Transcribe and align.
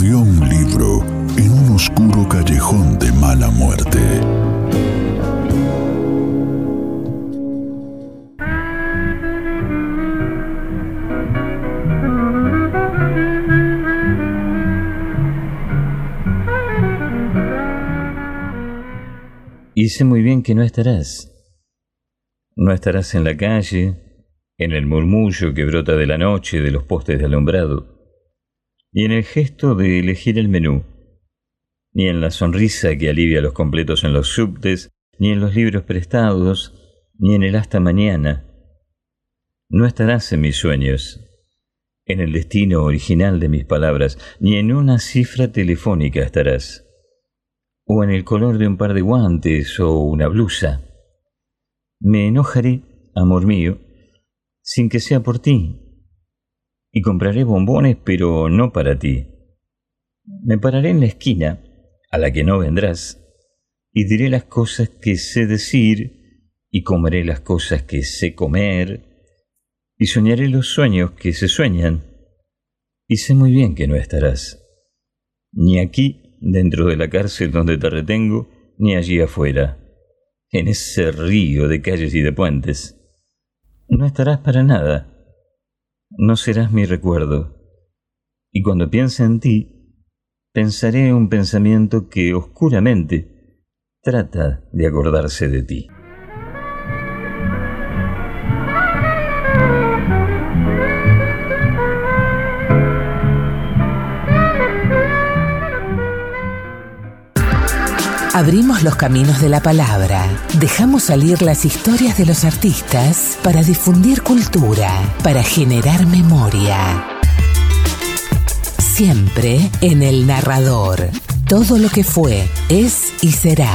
Me 0.00 0.10
mordió 0.10 0.20
un 0.20 0.48
libro 0.48 1.00
en 1.36 1.50
un 1.50 1.74
oscuro 1.74 2.28
callejón 2.28 2.98
de 2.98 3.10
mala 3.12 3.50
muerte. 3.50 3.98
Y 19.74 19.88
sé 19.88 20.04
muy 20.04 20.22
bien 20.22 20.42
que 20.42 20.54
no 20.54 20.62
estarás. 20.62 21.32
No 22.56 22.72
estarás 22.72 23.14
en 23.14 23.24
la 23.24 23.36
calle, 23.36 23.96
en 24.58 24.72
el 24.72 24.86
murmullo 24.86 25.54
que 25.54 25.64
brota 25.64 25.96
de 25.96 26.06
la 26.06 26.18
noche 26.18 26.60
de 26.60 26.70
los 26.70 26.84
postes 26.84 27.18
de 27.18 27.24
alumbrado, 27.24 27.97
ni 28.92 29.04
en 29.04 29.12
el 29.12 29.24
gesto 29.24 29.74
de 29.74 30.00
elegir 30.00 30.38
el 30.38 30.48
menú, 30.48 30.84
ni 31.92 32.08
en 32.08 32.20
la 32.20 32.30
sonrisa 32.30 32.96
que 32.96 33.10
alivia 33.10 33.40
los 33.40 33.52
completos 33.52 34.04
en 34.04 34.12
los 34.12 34.28
subtes, 34.28 34.90
ni 35.18 35.30
en 35.30 35.40
los 35.40 35.54
libros 35.54 35.82
prestados, 35.82 36.74
ni 37.18 37.34
en 37.34 37.42
el 37.42 37.56
hasta 37.56 37.80
mañana. 37.80 38.46
No 39.68 39.86
estarás 39.86 40.32
en 40.32 40.40
mis 40.40 40.56
sueños, 40.56 41.24
en 42.06 42.20
el 42.20 42.32
destino 42.32 42.84
original 42.84 43.38
de 43.40 43.48
mis 43.48 43.64
palabras, 43.64 44.18
ni 44.40 44.56
en 44.56 44.72
una 44.72 44.98
cifra 44.98 45.52
telefónica 45.52 46.22
estarás, 46.22 46.86
o 47.84 48.02
en 48.02 48.10
el 48.10 48.24
color 48.24 48.58
de 48.58 48.66
un 48.66 48.78
par 48.78 48.94
de 48.94 49.02
guantes 49.02 49.78
o 49.80 49.98
una 50.00 50.28
blusa. 50.28 50.82
Me 52.00 52.28
enojaré, 52.28 52.82
amor 53.14 53.44
mío, 53.44 53.78
sin 54.62 54.88
que 54.88 55.00
sea 55.00 55.20
por 55.20 55.38
ti, 55.38 55.87
y 56.90 57.02
compraré 57.02 57.44
bombones, 57.44 57.96
pero 58.02 58.48
no 58.48 58.72
para 58.72 58.98
ti. 58.98 59.26
Me 60.24 60.58
pararé 60.58 60.90
en 60.90 61.00
la 61.00 61.06
esquina, 61.06 61.62
a 62.10 62.18
la 62.18 62.32
que 62.32 62.44
no 62.44 62.58
vendrás, 62.58 63.24
y 63.92 64.04
diré 64.04 64.28
las 64.28 64.44
cosas 64.44 64.88
que 64.88 65.16
sé 65.16 65.46
decir, 65.46 66.18
y 66.70 66.82
comeré 66.82 67.24
las 67.24 67.40
cosas 67.40 67.82
que 67.82 68.02
sé 68.02 68.34
comer, 68.34 69.04
y 69.96 70.06
soñaré 70.06 70.48
los 70.48 70.68
sueños 70.68 71.12
que 71.12 71.32
se 71.32 71.48
sueñan, 71.48 72.04
y 73.06 73.16
sé 73.16 73.34
muy 73.34 73.52
bien 73.52 73.74
que 73.74 73.88
no 73.88 73.96
estarás, 73.96 74.62
ni 75.52 75.80
aquí, 75.80 76.36
dentro 76.40 76.86
de 76.86 76.96
la 76.96 77.10
cárcel 77.10 77.50
donde 77.50 77.78
te 77.78 77.90
retengo, 77.90 78.48
ni 78.78 78.94
allí 78.94 79.20
afuera, 79.20 79.78
en 80.50 80.68
ese 80.68 81.10
río 81.10 81.68
de 81.68 81.82
calles 81.82 82.14
y 82.14 82.20
de 82.20 82.32
puentes. 82.32 82.96
No 83.88 84.06
estarás 84.06 84.38
para 84.38 84.62
nada, 84.62 85.17
no 86.18 86.36
serás 86.36 86.72
mi 86.72 86.84
recuerdo, 86.84 87.54
y 88.52 88.62
cuando 88.62 88.90
piense 88.90 89.22
en 89.22 89.38
ti, 89.38 90.04
pensaré 90.52 91.14
un 91.14 91.28
pensamiento 91.28 92.08
que 92.08 92.34
oscuramente 92.34 93.62
trata 94.02 94.68
de 94.72 94.88
acordarse 94.88 95.48
de 95.48 95.62
ti. 95.62 95.88
Abrimos 108.34 108.82
los 108.82 108.96
caminos 108.96 109.40
de 109.40 109.48
la 109.48 109.60
palabra, 109.60 110.26
dejamos 110.60 111.04
salir 111.04 111.42
las 111.42 111.64
historias 111.64 112.18
de 112.18 112.26
los 112.26 112.44
artistas 112.44 113.38
para 113.42 113.62
difundir 113.62 114.22
cultura, 114.22 114.90
para 115.22 115.42
generar 115.42 116.06
memoria. 116.06 117.04
Siempre 118.78 119.70
en 119.80 120.02
el 120.02 120.26
narrador. 120.26 121.08
Todo 121.46 121.78
lo 121.78 121.88
que 121.88 122.04
fue, 122.04 122.46
es 122.68 123.12
y 123.22 123.32
será. 123.32 123.72